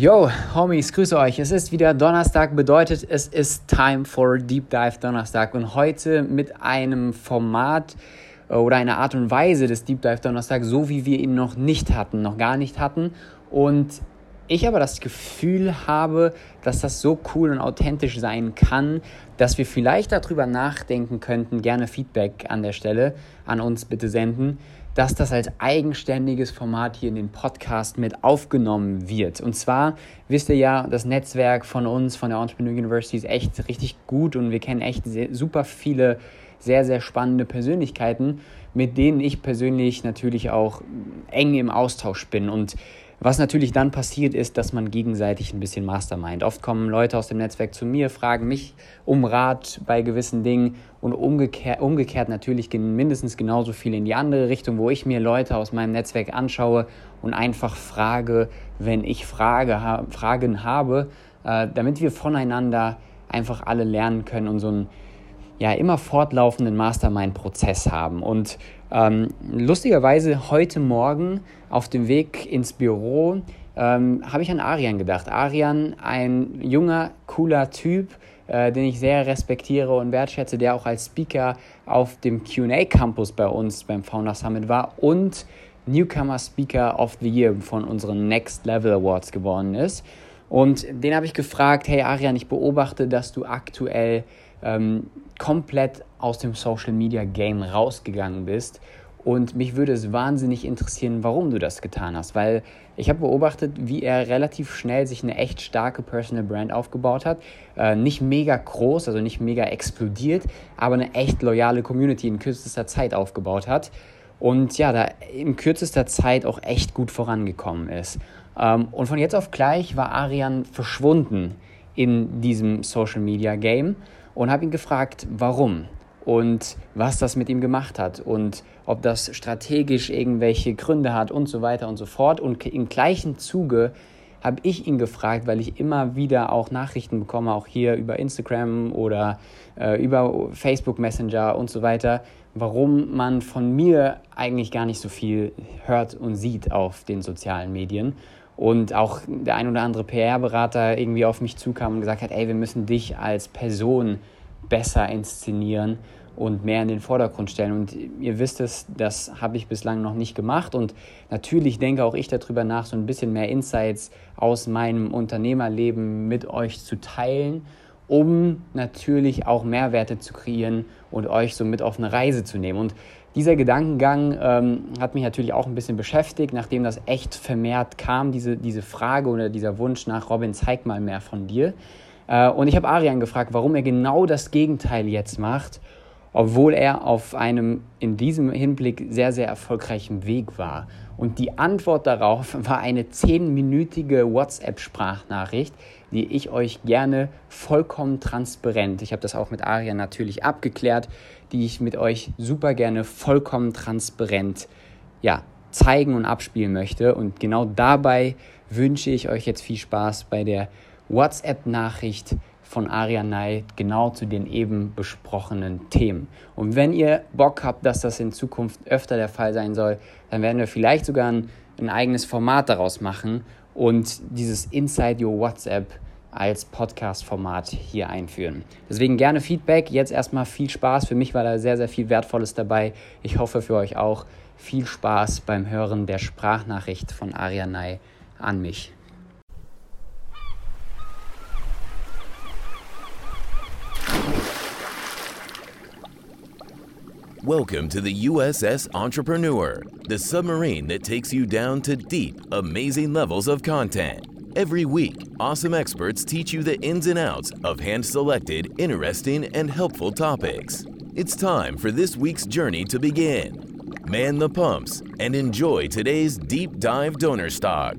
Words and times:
Yo, 0.00 0.30
Homies, 0.54 0.92
grüße 0.92 1.18
euch. 1.18 1.40
Es 1.40 1.50
ist 1.50 1.72
wieder 1.72 1.92
Donnerstag, 1.92 2.54
bedeutet 2.54 3.04
es 3.10 3.26
ist 3.26 3.66
Time 3.66 4.04
for 4.04 4.38
Deep 4.38 4.70
Dive 4.70 4.96
Donnerstag 5.00 5.54
und 5.54 5.74
heute 5.74 6.22
mit 6.22 6.62
einem 6.62 7.12
Format 7.12 7.96
äh, 8.48 8.54
oder 8.54 8.76
einer 8.76 8.98
Art 8.98 9.16
und 9.16 9.28
Weise 9.32 9.66
des 9.66 9.82
Deep 9.82 10.00
Dive 10.00 10.20
Donnerstag, 10.20 10.62
so 10.62 10.88
wie 10.88 11.04
wir 11.04 11.18
ihn 11.18 11.34
noch 11.34 11.56
nicht 11.56 11.94
hatten, 11.94 12.22
noch 12.22 12.38
gar 12.38 12.56
nicht 12.56 12.78
hatten. 12.78 13.10
Und 13.50 14.00
ich 14.46 14.68
aber 14.68 14.78
das 14.78 15.00
Gefühl 15.00 15.88
habe, 15.88 16.32
dass 16.62 16.80
das 16.80 17.00
so 17.00 17.18
cool 17.34 17.50
und 17.50 17.58
authentisch 17.58 18.20
sein 18.20 18.54
kann, 18.54 19.02
dass 19.36 19.58
wir 19.58 19.66
vielleicht 19.66 20.12
darüber 20.12 20.46
nachdenken 20.46 21.18
könnten, 21.18 21.60
gerne 21.60 21.88
Feedback 21.88 22.46
an 22.48 22.62
der 22.62 22.72
Stelle 22.72 23.16
an 23.46 23.60
uns 23.60 23.84
bitte 23.84 24.08
senden, 24.08 24.58
dass 24.98 25.14
das 25.14 25.30
als 25.30 25.48
eigenständiges 25.58 26.50
Format 26.50 26.96
hier 26.96 27.10
in 27.10 27.14
den 27.14 27.28
Podcast 27.28 27.98
mit 27.98 28.24
aufgenommen 28.24 29.08
wird. 29.08 29.40
Und 29.40 29.54
zwar 29.54 29.96
wisst 30.26 30.48
ihr 30.48 30.56
ja, 30.56 30.88
das 30.88 31.04
Netzwerk 31.04 31.64
von 31.64 31.86
uns, 31.86 32.16
von 32.16 32.30
der 32.30 32.40
Entrepreneur 32.40 32.72
University 32.72 33.16
ist 33.16 33.24
echt 33.24 33.68
richtig 33.68 33.94
gut 34.08 34.34
und 34.34 34.50
wir 34.50 34.58
kennen 34.58 34.80
echt 34.80 35.04
sehr, 35.04 35.32
super 35.32 35.62
viele 35.62 36.18
sehr, 36.58 36.84
sehr 36.84 37.00
spannende 37.00 37.44
Persönlichkeiten, 37.44 38.40
mit 38.74 38.98
denen 38.98 39.20
ich 39.20 39.40
persönlich 39.40 40.02
natürlich 40.02 40.50
auch 40.50 40.82
eng 41.30 41.54
im 41.54 41.70
Austausch 41.70 42.26
bin. 42.26 42.48
Und 42.48 42.74
was 43.20 43.38
natürlich 43.38 43.72
dann 43.72 43.90
passiert 43.90 44.34
ist, 44.34 44.56
dass 44.58 44.72
man 44.72 44.90
gegenseitig 44.90 45.52
ein 45.52 45.58
bisschen 45.58 45.84
Mastermind. 45.84 46.44
Oft 46.44 46.62
kommen 46.62 46.88
Leute 46.88 47.18
aus 47.18 47.26
dem 47.26 47.38
Netzwerk 47.38 47.74
zu 47.74 47.84
mir, 47.84 48.10
fragen 48.10 48.46
mich 48.46 48.74
um 49.04 49.24
Rat 49.24 49.80
bei 49.86 50.02
gewissen 50.02 50.44
Dingen 50.44 50.76
und 51.00 51.12
umgekehrt, 51.12 51.80
umgekehrt 51.80 52.28
natürlich 52.28 52.70
gehen 52.70 52.94
mindestens 52.94 53.36
genauso 53.36 53.72
viel 53.72 53.94
in 53.94 54.04
die 54.04 54.14
andere 54.14 54.48
Richtung, 54.48 54.78
wo 54.78 54.88
ich 54.88 55.04
mir 55.04 55.18
Leute 55.18 55.56
aus 55.56 55.72
meinem 55.72 55.92
Netzwerk 55.92 56.32
anschaue 56.32 56.86
und 57.20 57.34
einfach 57.34 57.74
frage, 57.74 58.48
wenn 58.78 59.02
ich 59.02 59.26
Frage, 59.26 59.82
ha 59.82 60.04
Fragen 60.10 60.62
habe, 60.62 61.10
äh, 61.42 61.66
damit 61.74 62.00
wir 62.00 62.12
voneinander 62.12 62.98
einfach 63.28 63.66
alle 63.66 63.84
lernen 63.84 64.24
können 64.24 64.46
und 64.46 64.60
so 64.60 64.68
einen 64.68 64.86
ja, 65.58 65.72
immer 65.72 65.98
fortlaufenden 65.98 66.76
Mastermind-Prozess 66.76 67.90
haben. 67.90 68.22
Und 68.22 68.58
ähm, 68.90 69.28
lustigerweise 69.52 70.50
heute 70.50 70.80
Morgen 70.80 71.40
auf 71.70 71.88
dem 71.88 72.08
Weg 72.08 72.50
ins 72.50 72.72
Büro 72.72 73.42
ähm, 73.76 74.22
habe 74.24 74.42
ich 74.42 74.50
an 74.50 74.60
Arian 74.60 74.98
gedacht. 74.98 75.28
Arian, 75.28 75.94
ein 76.02 76.60
junger, 76.62 77.12
cooler 77.26 77.70
Typ, 77.70 78.08
äh, 78.46 78.72
den 78.72 78.84
ich 78.84 78.98
sehr 78.98 79.26
respektiere 79.26 79.96
und 79.96 80.10
wertschätze, 80.10 80.58
der 80.58 80.74
auch 80.74 80.86
als 80.86 81.06
Speaker 81.06 81.56
auf 81.86 82.18
dem 82.20 82.42
QA 82.44 82.84
Campus 82.84 83.32
bei 83.32 83.46
uns 83.46 83.84
beim 83.84 84.02
Founder 84.02 84.34
Summit 84.34 84.68
war 84.68 84.94
und 84.96 85.46
Newcomer 85.86 86.38
Speaker 86.38 86.98
of 86.98 87.16
the 87.20 87.28
Year 87.28 87.54
von 87.60 87.84
unseren 87.84 88.28
Next 88.28 88.66
Level 88.66 88.92
Awards 88.92 89.32
geworden 89.32 89.74
ist. 89.74 90.04
Und 90.48 90.86
den 90.90 91.14
habe 91.14 91.26
ich 91.26 91.34
gefragt, 91.34 91.88
hey 91.88 92.02
Arian, 92.02 92.36
ich 92.36 92.48
beobachte, 92.48 93.06
dass 93.06 93.32
du 93.32 93.44
aktuell 93.44 94.24
ähm, 94.62 95.08
komplett 95.38 96.04
aus 96.18 96.38
dem 96.38 96.54
Social 96.54 96.92
Media 96.92 97.24
Game 97.24 97.62
rausgegangen 97.62 98.44
bist. 98.44 98.80
Und 99.24 99.56
mich 99.56 99.76
würde 99.76 99.92
es 99.92 100.12
wahnsinnig 100.12 100.64
interessieren, 100.64 101.22
warum 101.22 101.50
du 101.50 101.58
das 101.58 101.82
getan 101.82 102.16
hast, 102.16 102.34
weil 102.34 102.62
ich 102.96 103.08
habe 103.08 103.20
beobachtet, 103.20 103.72
wie 103.76 104.02
er 104.02 104.28
relativ 104.28 104.74
schnell 104.74 105.06
sich 105.06 105.22
eine 105.22 105.36
echt 105.36 105.60
starke 105.60 106.02
Personal 106.02 106.44
Brand 106.44 106.72
aufgebaut 106.72 107.26
hat. 107.26 107.38
Äh, 107.76 107.94
nicht 107.94 108.20
mega 108.20 108.56
groß, 108.56 109.08
also 109.08 109.20
nicht 109.20 109.40
mega 109.40 109.64
explodiert, 109.64 110.44
aber 110.76 110.94
eine 110.94 111.14
echt 111.14 111.42
loyale 111.42 111.82
Community 111.82 112.26
in 112.26 112.38
kürzester 112.38 112.86
Zeit 112.86 113.12
aufgebaut 113.12 113.68
hat. 113.68 113.90
Und 114.40 114.78
ja, 114.78 114.92
da 114.92 115.08
in 115.34 115.56
kürzester 115.56 116.06
Zeit 116.06 116.46
auch 116.46 116.62
echt 116.62 116.94
gut 116.94 117.10
vorangekommen 117.10 117.88
ist. 117.88 118.18
Ähm, 118.58 118.88
und 118.92 119.06
von 119.06 119.18
jetzt 119.18 119.34
auf 119.34 119.50
gleich 119.50 119.96
war 119.96 120.12
Arian 120.12 120.64
verschwunden 120.64 121.56
in 121.94 122.40
diesem 122.40 122.82
Social 122.82 123.20
Media 123.20 123.56
Game 123.56 123.96
und 124.38 124.52
habe 124.52 124.64
ihn 124.64 124.70
gefragt, 124.70 125.26
warum 125.28 125.86
und 126.24 126.76
was 126.94 127.18
das 127.18 127.34
mit 127.34 127.48
ihm 127.48 127.60
gemacht 127.60 127.98
hat 127.98 128.20
und 128.20 128.62
ob 128.86 129.02
das 129.02 129.34
strategisch 129.34 130.10
irgendwelche 130.10 130.74
Gründe 130.74 131.12
hat 131.12 131.32
und 131.32 131.48
so 131.48 131.60
weiter 131.60 131.88
und 131.88 131.96
so 131.96 132.06
fort. 132.06 132.40
Und 132.40 132.64
im 132.64 132.88
gleichen 132.88 133.38
Zuge 133.38 133.90
habe 134.40 134.58
ich 134.62 134.86
ihn 134.86 134.96
gefragt, 134.96 135.48
weil 135.48 135.58
ich 135.58 135.80
immer 135.80 136.14
wieder 136.14 136.52
auch 136.52 136.70
Nachrichten 136.70 137.18
bekomme, 137.18 137.52
auch 137.52 137.66
hier 137.66 137.96
über 137.96 138.20
Instagram 138.20 138.92
oder 138.92 139.40
äh, 139.76 140.00
über 140.00 140.50
Facebook 140.52 141.00
Messenger 141.00 141.56
und 141.56 141.68
so 141.68 141.82
weiter, 141.82 142.22
warum 142.54 143.16
man 143.16 143.42
von 143.42 143.74
mir 143.74 144.18
eigentlich 144.36 144.70
gar 144.70 144.86
nicht 144.86 145.00
so 145.00 145.08
viel 145.08 145.50
hört 145.84 146.14
und 146.14 146.36
sieht 146.36 146.70
auf 146.70 147.02
den 147.02 147.22
sozialen 147.22 147.72
Medien 147.72 148.14
und 148.58 148.92
auch 148.92 149.20
der 149.26 149.54
ein 149.54 149.68
oder 149.68 149.82
andere 149.82 150.02
PR-Berater 150.02 150.98
irgendwie 150.98 151.24
auf 151.24 151.40
mich 151.40 151.56
zukam 151.56 151.94
und 151.94 152.00
gesagt 152.00 152.22
hat, 152.22 152.32
ey, 152.32 152.48
wir 152.48 152.56
müssen 152.56 152.86
dich 152.86 153.16
als 153.16 153.46
Person 153.46 154.18
besser 154.68 155.08
inszenieren 155.08 155.98
und 156.38 156.64
mehr 156.64 156.82
in 156.82 156.88
den 156.88 157.00
Vordergrund 157.00 157.50
stellen. 157.50 157.72
Und 157.72 157.96
ihr 158.20 158.38
wisst 158.38 158.60
es, 158.60 158.86
das 158.96 159.40
habe 159.40 159.56
ich 159.56 159.66
bislang 159.66 160.02
noch 160.02 160.14
nicht 160.14 160.34
gemacht. 160.34 160.74
Und 160.74 160.94
natürlich 161.30 161.78
denke 161.80 162.04
auch 162.04 162.14
ich 162.14 162.28
darüber 162.28 162.62
nach, 162.62 162.86
so 162.86 162.96
ein 162.96 163.06
bisschen 163.06 163.32
mehr 163.32 163.48
Insights 163.48 164.12
aus 164.36 164.68
meinem 164.68 165.12
Unternehmerleben 165.12 166.28
mit 166.28 166.48
euch 166.48 166.80
zu 166.80 167.00
teilen, 167.00 167.66
um 168.06 168.62
natürlich 168.72 169.46
auch 169.46 169.64
Mehrwerte 169.64 170.20
zu 170.20 170.32
kreieren 170.32 170.84
und 171.10 171.26
euch 171.26 171.56
so 171.56 171.64
mit 171.64 171.82
auf 171.82 171.98
eine 171.98 172.12
Reise 172.12 172.44
zu 172.44 172.58
nehmen. 172.58 172.78
Und 172.78 172.94
dieser 173.34 173.56
Gedankengang 173.56 174.38
ähm, 174.40 174.84
hat 175.00 175.14
mich 175.14 175.24
natürlich 175.24 175.52
auch 175.52 175.66
ein 175.66 175.74
bisschen 175.74 175.96
beschäftigt, 175.96 176.52
nachdem 176.52 176.84
das 176.84 177.00
echt 177.06 177.34
vermehrt 177.34 177.98
kam, 177.98 178.32
diese, 178.32 178.56
diese 178.56 178.82
Frage 178.82 179.28
oder 179.28 179.48
dieser 179.48 179.78
Wunsch 179.78 180.06
nach, 180.06 180.30
Robin, 180.30 180.54
zeig 180.54 180.86
mal 180.86 181.00
mehr 181.00 181.20
von 181.20 181.46
dir. 181.46 181.74
Äh, 182.28 182.48
und 182.50 182.68
ich 182.68 182.76
habe 182.76 182.88
Arian 182.88 183.18
gefragt, 183.18 183.52
warum 183.52 183.74
er 183.74 183.82
genau 183.82 184.26
das 184.26 184.52
Gegenteil 184.52 185.08
jetzt 185.08 185.38
macht, 185.38 185.80
obwohl 186.32 186.74
er 186.74 187.04
auf 187.04 187.34
einem 187.34 187.82
in 187.98 188.16
diesem 188.16 188.52
Hinblick 188.52 189.06
sehr, 189.10 189.32
sehr 189.32 189.48
erfolgreichen 189.48 190.24
Weg 190.24 190.58
war. 190.58 190.86
Und 191.16 191.40
die 191.40 191.58
Antwort 191.58 192.06
darauf 192.06 192.56
war 192.68 192.78
eine 192.78 193.08
zehnminütige 193.08 194.32
WhatsApp-Sprachnachricht, 194.32 195.74
die 196.12 196.32
ich 196.32 196.50
euch 196.50 196.80
gerne 196.84 197.28
vollkommen 197.48 198.20
transparent, 198.20 199.02
ich 199.02 199.12
habe 199.12 199.20
das 199.20 199.34
auch 199.34 199.50
mit 199.50 199.64
Arian 199.64 199.96
natürlich 199.96 200.44
abgeklärt, 200.44 201.08
die 201.52 201.64
ich 201.64 201.80
mit 201.80 201.96
euch 201.96 202.30
super 202.38 202.74
gerne 202.74 203.04
vollkommen 203.04 203.72
transparent 203.72 204.68
ja, 205.22 205.42
zeigen 205.70 206.14
und 206.14 206.24
abspielen 206.24 206.72
möchte. 206.72 207.14
Und 207.14 207.40
genau 207.40 207.64
dabei 207.64 208.36
wünsche 208.70 209.10
ich 209.10 209.28
euch 209.28 209.46
jetzt 209.46 209.62
viel 209.62 209.76
Spaß 209.76 210.24
bei 210.24 210.44
der 210.44 210.68
WhatsApp-Nachricht 211.08 212.36
von 212.62 212.88
Arianai 212.88 213.64
genau 213.76 214.10
zu 214.10 214.26
den 214.26 214.46
eben 214.46 214.92
besprochenen 214.94 215.88
Themen. 215.88 216.28
Und 216.54 216.76
wenn 216.76 216.92
ihr 216.92 217.24
Bock 217.32 217.64
habt, 217.64 217.86
dass 217.86 218.00
das 218.00 218.20
in 218.20 218.30
Zukunft 218.30 218.80
öfter 218.86 219.16
der 219.16 219.28
Fall 219.28 219.54
sein 219.54 219.74
soll, 219.74 219.98
dann 220.30 220.42
werden 220.42 220.58
wir 220.58 220.66
vielleicht 220.66 221.06
sogar 221.06 221.32
ein, 221.32 221.48
ein 221.80 221.88
eigenes 221.88 222.26
Format 222.26 222.68
daraus 222.68 223.00
machen 223.00 223.44
und 223.74 224.20
dieses 224.30 224.66
Inside 224.66 225.24
Your 225.24 225.38
WhatsApp 225.38 225.86
als 226.30 226.66
Podcast-Format 226.66 227.68
hier 227.68 228.10
einführen. 228.10 228.64
Deswegen 228.88 229.16
gerne 229.16 229.40
Feedback. 229.40 229.90
Jetzt 229.90 230.12
erstmal 230.12 230.44
viel 230.44 230.68
Spaß. 230.68 231.06
Für 231.06 231.14
mich 231.14 231.32
war 231.32 231.42
da 231.42 231.58
sehr, 231.58 231.78
sehr 231.78 231.88
viel 231.88 232.10
Wertvolles 232.10 232.52
dabei. 232.52 232.92
Ich 233.22 233.38
hoffe 233.38 233.62
für 233.62 233.76
euch 233.76 233.96
auch 233.96 234.26
viel 234.56 234.84
Spaß 234.84 235.40
beim 235.40 235.70
Hören 235.70 236.04
der 236.04 236.18
Sprachnachricht 236.18 237.12
von 237.12 237.32
Arianai 237.32 237.98
an 238.38 238.60
mich. 238.60 238.92
Welcome 247.48 247.88
to 247.88 248.02
the 248.02 248.26
USS 248.26 248.88
Entrepreneur, 248.92 249.82
the 250.06 250.18
submarine 250.18 250.86
that 250.88 251.02
takes 251.02 251.32
you 251.32 251.46
down 251.46 251.80
to 251.80 251.96
deep, 251.96 252.38
amazing 252.52 253.14
levels 253.14 253.48
of 253.48 253.62
content. 253.62 254.26
Every 254.54 254.84
week, 254.84 255.16
awesome 255.40 255.72
experts 255.72 256.26
teach 256.26 256.52
you 256.52 256.62
the 256.62 256.78
ins 256.80 257.06
and 257.06 257.18
outs 257.18 257.50
of 257.64 257.80
hand 257.80 258.04
selected, 258.04 258.78
interesting, 258.78 259.46
and 259.56 259.70
helpful 259.70 260.12
topics. 260.12 260.84
It's 261.14 261.34
time 261.34 261.78
for 261.78 261.90
this 261.90 262.18
week's 262.18 262.44
journey 262.44 262.84
to 262.84 262.98
begin. 262.98 263.94
Man 264.04 264.38
the 264.38 264.50
pumps 264.50 265.02
and 265.18 265.34
enjoy 265.34 265.86
today's 265.86 266.36
deep 266.36 266.78
dive 266.78 267.16
donor 267.16 267.48
stock. 267.48 267.96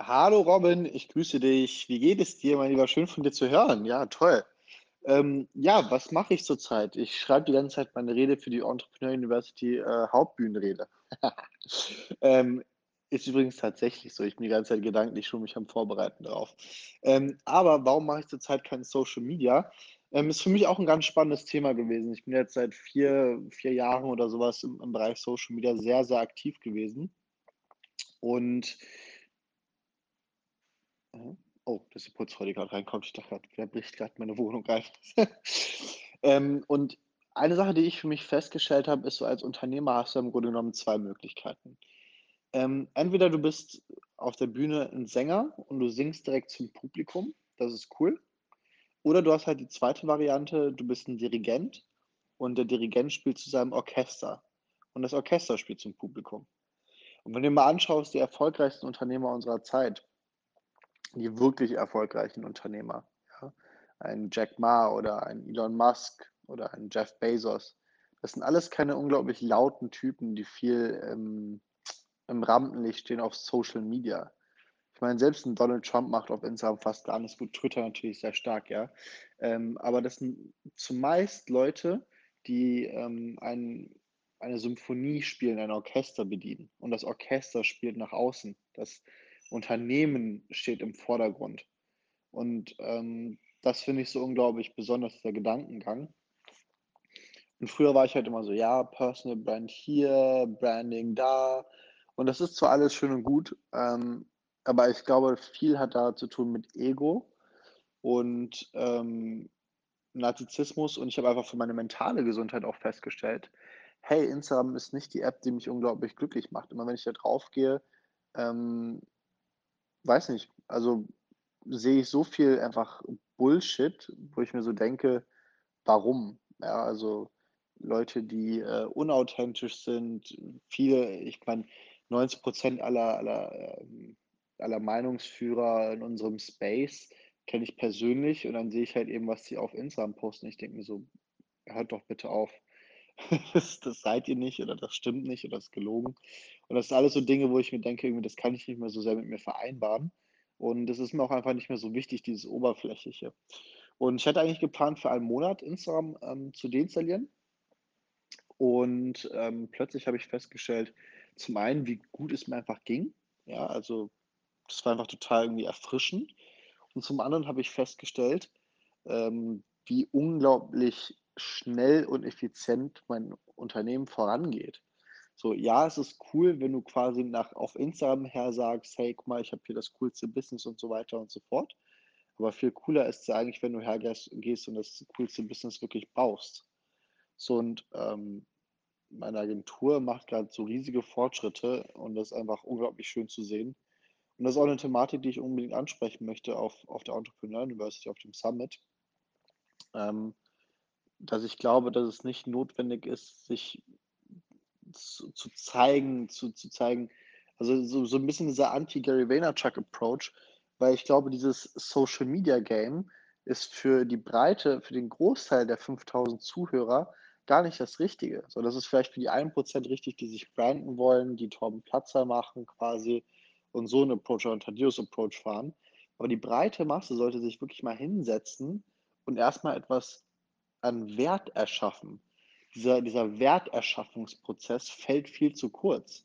Hallo 0.00 0.42
Robin, 0.42 0.86
ich 0.92 1.08
grüße 1.10 1.38
dich. 1.38 1.88
Wie 1.88 2.00
geht 2.00 2.20
es 2.20 2.40
dir, 2.40 2.56
mein 2.56 2.70
Lieber? 2.72 2.88
Schön 2.88 3.06
von 3.06 3.22
dir 3.22 3.30
zu 3.30 3.48
hören. 3.48 3.84
Ja, 3.84 4.06
toll. 4.06 4.42
Ähm, 5.04 5.48
ja, 5.54 5.90
was 5.90 6.12
mache 6.12 6.34
ich 6.34 6.44
zurzeit? 6.44 6.96
Ich 6.96 7.18
schreibe 7.18 7.46
die 7.46 7.52
ganze 7.52 7.76
Zeit 7.76 7.94
meine 7.94 8.14
Rede 8.14 8.36
für 8.36 8.50
die 8.50 8.60
Entrepreneur 8.60 9.14
University 9.14 9.78
äh, 9.78 10.08
Hauptbühnenrede. 10.12 10.88
ähm, 12.20 12.62
ist 13.10 13.26
übrigens 13.26 13.56
tatsächlich 13.56 14.14
so. 14.14 14.22
Ich 14.22 14.36
bin 14.36 14.44
die 14.44 14.50
ganze 14.50 14.74
Zeit 14.74 14.82
gedanklich 14.82 15.26
schon 15.26 15.42
mich 15.42 15.56
am 15.56 15.66
Vorbereiten 15.66 16.24
drauf. 16.24 16.54
Ähm, 17.02 17.38
aber 17.44 17.84
warum 17.84 18.06
mache 18.06 18.20
ich 18.20 18.26
zurzeit 18.26 18.62
kein 18.62 18.84
Social 18.84 19.22
Media? 19.22 19.70
Ähm, 20.12 20.30
ist 20.30 20.42
für 20.42 20.50
mich 20.50 20.66
auch 20.66 20.78
ein 20.78 20.86
ganz 20.86 21.06
spannendes 21.06 21.44
Thema 21.44 21.72
gewesen. 21.72 22.12
Ich 22.12 22.24
bin 22.24 22.34
jetzt 22.34 22.54
seit 22.54 22.74
vier, 22.74 23.42
vier 23.50 23.72
Jahren 23.72 24.04
oder 24.04 24.28
sowas 24.28 24.62
im, 24.62 24.80
im 24.82 24.92
Bereich 24.92 25.18
Social 25.18 25.54
Media 25.54 25.76
sehr, 25.76 26.04
sehr 26.04 26.20
aktiv 26.20 26.60
gewesen. 26.60 27.14
Und 28.20 28.76
Mhm. 31.12 31.36
Oh, 31.70 31.86
dass 31.94 32.02
die 32.02 32.10
Putzfrau, 32.10 32.44
die 32.44 32.52
gerade 32.52 32.72
reinkommt. 32.72 33.06
Ich 33.06 33.12
dachte 33.12 33.28
grad, 33.28 33.42
wer 33.54 33.66
bricht 33.68 33.96
gerade 33.96 34.12
meine 34.18 34.36
Wohnung 34.36 34.66
ein? 34.66 34.82
Ähm, 36.22 36.64
und 36.66 36.98
eine 37.34 37.56
Sache, 37.56 37.72
die 37.72 37.80
ich 37.86 37.98
für 37.98 38.06
mich 38.06 38.24
festgestellt 38.24 38.88
habe, 38.88 39.08
ist 39.08 39.16
so 39.16 39.24
als 39.24 39.42
Unternehmer 39.42 39.94
hast 39.94 40.14
du 40.14 40.18
im 40.18 40.32
Grunde 40.32 40.48
genommen 40.50 40.74
2 40.74 40.98
Möglichkeiten. 40.98 41.78
Ähm, 42.52 42.88
entweder 42.94 43.30
du 43.30 43.38
bist 43.38 43.82
auf 44.18 44.36
der 44.36 44.48
Bühne 44.48 44.90
'n 44.92 45.06
Sänger 45.06 45.54
und 45.68 45.80
du 45.80 45.88
singst 45.88 46.26
direkt 46.26 46.50
zum 46.50 46.72
Publikum, 46.72 47.34
das 47.58 47.72
ist 47.72 47.88
cool. 48.00 48.20
Oder 49.02 49.22
du 49.22 49.32
hast 49.32 49.46
halt 49.46 49.60
die 49.60 49.68
zweite 49.68 50.06
Variante, 50.06 50.72
du 50.72 50.86
bist 50.86 51.08
'n 51.08 51.18
Dirigent 51.18 51.84
und 52.38 52.56
der 52.56 52.66
Dirigent 52.66 53.12
spielt 53.12 53.38
zu 53.38 53.50
seinem 53.50 53.72
Orchester 53.72 54.42
und 54.94 55.02
das 55.02 55.14
Orchester 55.14 55.58
spielt 55.58 55.80
zum 55.80 55.94
Publikum. 55.94 56.46
Und 57.24 57.34
wenn 57.34 57.42
du 57.42 57.48
dir 57.50 57.54
mal 57.54 57.66
anschaust, 57.68 58.14
die 58.14 58.18
erfolgreichsten 58.18 58.86
Unternehmer 58.86 59.32
unserer 59.32 59.62
Zeit 59.62 60.04
die 61.14 61.38
wirklich 61.38 61.72
erfolgreichen 61.72 62.44
Unternehmer, 62.44 63.06
ja, 63.40 63.52
ein 63.98 64.30
Jack 64.32 64.58
Ma 64.58 64.88
oder 64.88 65.26
ein 65.26 65.46
Elon 65.46 65.76
Musk 65.76 66.30
oder 66.46 66.74
ein 66.74 66.88
Jeff 66.90 67.18
Bezos. 67.18 67.76
Das 68.22 68.32
sind 68.32 68.42
alles 68.42 68.70
keine 68.70 68.96
unglaublich 68.96 69.40
lauten 69.40 69.90
Typen, 69.90 70.34
die 70.34 70.44
viel 70.44 71.00
ähm, 71.04 71.60
im 72.28 72.42
Rampenlicht 72.42 73.00
stehen 73.00 73.20
auf 73.20 73.34
Social 73.34 73.82
Media. 73.82 74.32
Ich 74.94 75.00
meine, 75.00 75.18
selbst 75.18 75.46
ein 75.46 75.54
Donald 75.54 75.86
Trump 75.86 76.10
macht 76.10 76.30
auf 76.30 76.44
Instagram 76.44 76.78
fast 76.78 77.06
gar 77.06 77.18
nichts 77.18 77.38
gut, 77.38 77.54
Twitter 77.54 77.80
natürlich 77.80 78.20
sehr 78.20 78.34
stark, 78.34 78.68
ja. 78.68 78.92
Ähm, 79.38 79.78
aber 79.78 80.02
das 80.02 80.16
sind 80.16 80.52
zumeist 80.74 81.48
Leute, 81.48 82.06
die 82.46 82.84
ähm, 82.84 83.38
ein, 83.40 83.94
eine 84.38 84.58
Symphonie 84.58 85.22
spielen, 85.22 85.58
ein 85.58 85.70
Orchester 85.70 86.24
bedienen. 86.24 86.70
Und 86.78 86.90
das 86.90 87.04
Orchester 87.04 87.64
spielt 87.64 87.96
nach 87.96 88.12
außen. 88.12 88.56
Das 88.74 89.02
Unternehmen 89.50 90.46
steht 90.50 90.80
im 90.80 90.94
Vordergrund. 90.94 91.66
Und 92.30 92.74
ähm, 92.78 93.38
das 93.62 93.82
finde 93.82 94.02
ich 94.02 94.10
so 94.10 94.22
unglaublich 94.22 94.74
besonders, 94.74 95.20
der 95.22 95.32
Gedankengang. 95.32 96.12
Und 97.60 97.68
früher 97.68 97.94
war 97.94 98.06
ich 98.06 98.14
halt 98.14 98.26
immer 98.26 98.42
so, 98.42 98.52
ja, 98.52 98.82
Personal 98.84 99.36
Brand 99.36 99.70
hier, 99.70 100.46
Branding 100.60 101.14
da. 101.14 101.66
Und 102.14 102.26
das 102.26 102.40
ist 102.40 102.56
zwar 102.56 102.70
alles 102.70 102.94
schön 102.94 103.12
und 103.12 103.22
gut, 103.22 103.56
ähm, 103.74 104.26
aber 104.64 104.90
ich 104.90 105.04
glaube, 105.04 105.36
viel 105.36 105.78
hat 105.78 105.94
da 105.94 106.14
zu 106.14 106.26
tun 106.26 106.52
mit 106.52 106.74
Ego 106.74 107.30
und 108.02 108.70
ähm, 108.74 109.50
Narzissmus. 110.12 110.96
Und 110.96 111.08
ich 111.08 111.18
habe 111.18 111.28
einfach 111.28 111.46
für 111.46 111.56
meine 111.56 111.74
mentale 111.74 112.24
Gesundheit 112.24 112.64
auch 112.64 112.76
festgestellt, 112.76 113.50
hey, 114.00 114.24
Instagram 114.26 114.76
ist 114.76 114.92
nicht 114.92 115.12
die 115.14 115.22
App, 115.22 115.42
die 115.42 115.50
mich 115.50 115.68
unglaublich 115.68 116.16
glücklich 116.16 116.50
macht. 116.50 116.72
Immer 116.72 116.86
wenn 116.86 116.94
ich 116.94 117.04
da 117.04 117.12
drauf 117.12 117.50
gehe, 117.50 117.82
ähm, 118.34 119.00
weiß 120.04 120.30
nicht, 120.30 120.50
also 120.68 121.04
sehe 121.66 122.00
ich 122.00 122.08
so 122.08 122.24
viel 122.24 122.60
einfach 122.60 123.02
Bullshit, 123.36 124.12
wo 124.34 124.42
ich 124.42 124.52
mir 124.52 124.62
so 124.62 124.72
denke, 124.72 125.24
warum? 125.84 126.38
Ja, 126.60 126.84
also 126.84 127.30
Leute, 127.78 128.22
die 128.22 128.60
äh, 128.60 128.84
unauthentisch 128.84 129.82
sind, 129.82 130.36
viele, 130.68 131.20
ich 131.20 131.40
meine, 131.46 131.64
90 132.10 132.42
Prozent 132.42 132.80
aller, 132.80 133.16
aller, 133.18 133.80
ähm, 133.80 134.16
aller 134.58 134.80
Meinungsführer 134.80 135.92
in 135.92 136.02
unserem 136.02 136.38
Space 136.38 137.08
kenne 137.46 137.64
ich 137.64 137.76
persönlich 137.76 138.46
und 138.46 138.52
dann 138.54 138.70
sehe 138.70 138.82
ich 138.82 138.94
halt 138.94 139.08
eben, 139.08 139.26
was 139.26 139.44
sie 139.44 139.56
auf 139.56 139.74
Instagram 139.74 140.14
posten. 140.14 140.46
Ich 140.46 140.58
denke 140.58 140.76
mir 140.76 140.84
so, 140.84 141.06
hört 141.66 141.92
doch 141.92 142.02
bitte 142.02 142.28
auf. 142.28 142.50
Das, 143.52 143.80
das 143.80 144.00
seid 144.00 144.28
ihr 144.28 144.36
nicht 144.36 144.60
oder 144.60 144.76
das 144.76 144.94
stimmt 144.94 145.24
nicht 145.24 145.44
oder 145.44 145.56
das 145.56 145.64
ist 145.64 145.72
gelogen. 145.72 146.14
Und 146.68 146.76
das 146.76 146.88
sind 146.88 146.96
alles 146.96 147.12
so 147.12 147.20
Dinge, 147.20 147.50
wo 147.50 147.58
ich 147.58 147.72
mir 147.72 147.80
denke, 147.80 148.06
irgendwie, 148.06 148.22
das 148.22 148.36
kann 148.36 148.54
ich 148.54 148.66
nicht 148.66 148.78
mehr 148.78 148.90
so 148.90 149.00
sehr 149.00 149.16
mit 149.16 149.26
mir 149.26 149.38
vereinbaren. 149.38 150.12
Und 150.58 150.86
das 150.86 150.98
ist 150.98 151.14
mir 151.14 151.22
auch 151.22 151.30
einfach 151.30 151.54
nicht 151.54 151.68
mehr 151.68 151.78
so 151.78 151.94
wichtig, 151.94 152.22
dieses 152.22 152.46
Oberflächliche. 152.46 153.32
Und 153.98 154.20
ich 154.20 154.26
hatte 154.26 154.40
eigentlich 154.40 154.60
geplant, 154.60 154.98
für 154.98 155.10
einen 155.10 155.24
Monat 155.24 155.62
Instagram 155.62 156.16
ähm, 156.22 156.54
zu 156.54 156.68
deinstallieren. 156.68 157.30
Und 158.56 159.30
ähm, 159.34 159.68
plötzlich 159.70 160.06
habe 160.06 160.16
ich 160.16 160.26
festgestellt, 160.26 160.94
zum 161.36 161.56
einen, 161.56 161.86
wie 161.86 162.00
gut 162.12 162.32
es 162.32 162.46
mir 162.46 162.56
einfach 162.56 162.84
ging. 162.84 163.14
Ja, 163.46 163.66
also 163.66 164.10
das 164.68 164.84
war 164.84 164.92
einfach 164.92 165.06
total 165.06 165.44
irgendwie 165.44 165.64
erfrischend. 165.64 166.34
Und 166.94 167.02
zum 167.02 167.20
anderen 167.20 167.46
habe 167.46 167.60
ich 167.60 167.70
festgestellt, 167.70 168.50
ähm, 169.06 169.64
wie 169.86 170.08
unglaublich 170.12 171.16
schnell 171.40 172.04
und 172.06 172.24
effizient 172.24 173.02
mein 173.08 173.34
Unternehmen 173.56 174.06
vorangeht. 174.06 174.82
So, 175.36 175.54
ja, 175.54 175.86
es 175.86 175.98
ist 175.98 176.18
cool, 176.34 176.60
wenn 176.60 176.72
du 176.72 176.82
quasi 176.82 177.24
nach 177.24 177.52
auf 177.54 177.76
Instagram 177.76 178.24
her 178.26 178.52
sagst: 178.52 178.96
„Hey, 178.98 179.14
guck 179.14 179.26
mal, 179.28 179.40
ich 179.40 179.52
habe 179.52 179.62
hier 179.66 179.74
das 179.74 179.92
coolste 179.94 180.28
Business“ 180.28 180.66
und 180.66 180.78
so 180.80 180.90
weiter 180.90 181.18
und 181.20 181.30
so 181.30 181.40
fort. 181.48 181.74
Aber 182.38 182.52
viel 182.52 182.72
cooler 182.72 183.06
ist 183.08 183.22
es 183.22 183.30
eigentlich, 183.30 183.62
wenn 183.62 183.72
du 183.74 183.80
hergehst 183.80 184.30
gehst 184.32 184.68
und 184.68 184.74
das 184.76 185.04
coolste 185.16 185.42
Business 185.44 185.82
wirklich 185.82 186.12
baust. 186.14 186.66
So 187.36 187.56
und, 187.56 187.86
ähm, 187.92 188.46
meine 189.10 189.40
Agentur 189.40 190.00
macht 190.00 190.28
gerade 190.28 190.50
so 190.52 190.64
riesige 190.64 191.02
Fortschritte 191.02 191.84
und 191.94 192.14
das 192.16 192.32
ist 192.32 192.38
einfach 192.38 192.64
unglaublich 192.64 193.08
schön 193.08 193.28
zu 193.28 193.42
sehen. 193.42 193.76
Und 194.38 194.44
das 194.46 194.54
ist 194.54 194.58
auch 194.58 194.66
eine 194.66 194.76
Thematik, 194.78 195.22
die 195.22 195.30
ich 195.30 195.40
unbedingt 195.40 195.74
ansprechen 195.74 196.26
möchte 196.26 196.56
auf 196.58 196.76
auf 196.88 197.04
der 197.04 197.14
Entrepreneur 197.16 197.62
University, 197.64 198.10
auf 198.10 198.18
dem 198.18 198.34
Summit. 198.34 198.80
Ähm, 199.94 200.34
dass 201.20 201.44
ich 201.44 201.58
glaube, 201.58 201.92
dass 201.92 202.08
es 202.08 202.24
nicht 202.24 202.46
notwendig 202.46 203.06
ist, 203.06 203.46
sich 203.46 203.82
zu, 204.92 205.30
zu 205.30 205.50
zeigen, 205.50 206.28
zu, 206.28 206.50
zu 206.50 206.68
zeigen, 206.68 207.10
also 207.58 207.84
so, 207.84 208.06
so 208.06 208.16
ein 208.16 208.26
bisschen 208.26 208.46
dieser 208.46 208.72
Anti-Gary 208.72 209.28
Vaynerchuk-Approach, 209.28 210.32
weil 210.78 210.94
ich 210.94 211.04
glaube, 211.04 211.30
dieses 211.30 211.70
Social 211.74 212.26
Media 212.26 212.58
Game 212.58 213.10
ist 213.44 213.74
für 213.74 214.04
die 214.04 214.16
Breite, 214.16 214.80
für 214.80 214.94
den 214.94 215.08
Großteil 215.08 215.66
der 215.66 215.76
5000 215.76 216.40
Zuhörer 216.40 217.12
gar 217.46 217.62
nicht 217.62 217.78
das 217.80 217.98
Richtige. 217.98 218.44
So, 218.48 218.62
das 218.62 218.76
ist 218.76 218.86
vielleicht 218.86 219.12
für 219.12 219.20
die 219.20 219.30
1% 219.30 219.88
richtig, 219.88 220.16
die 220.16 220.28
sich 220.28 220.52
branden 220.54 220.96
wollen, 220.96 221.36
die 221.36 221.48
Torben 221.48 221.82
Platzer 221.82 222.24
machen 222.24 222.66
quasi 222.66 223.24
und 223.72 223.88
so 223.88 224.02
einen 224.02 224.12
Approach 224.12 224.46
oder 224.46 224.52
einen 224.52 224.60
Thaddeus 224.60 224.98
Approach 224.98 225.42
fahren. 225.42 225.74
Aber 226.18 226.28
die 226.28 226.36
breite 226.36 226.84
Masse 226.84 227.16
sollte 227.16 227.40
sich 227.40 227.60
wirklich 227.60 227.82
mal 227.82 227.96
hinsetzen 227.96 228.84
und 229.24 229.36
erstmal 229.36 229.76
etwas 229.76 230.24
an 230.80 231.16
Wert 231.16 231.50
erschaffen. 231.50 232.20
Dieser, 232.74 233.02
dieser 233.02 233.38
Werterschaffungsprozess 233.38 234.88
fällt 234.88 235.28
viel 235.28 235.54
zu 235.54 235.70
kurz. 235.70 236.24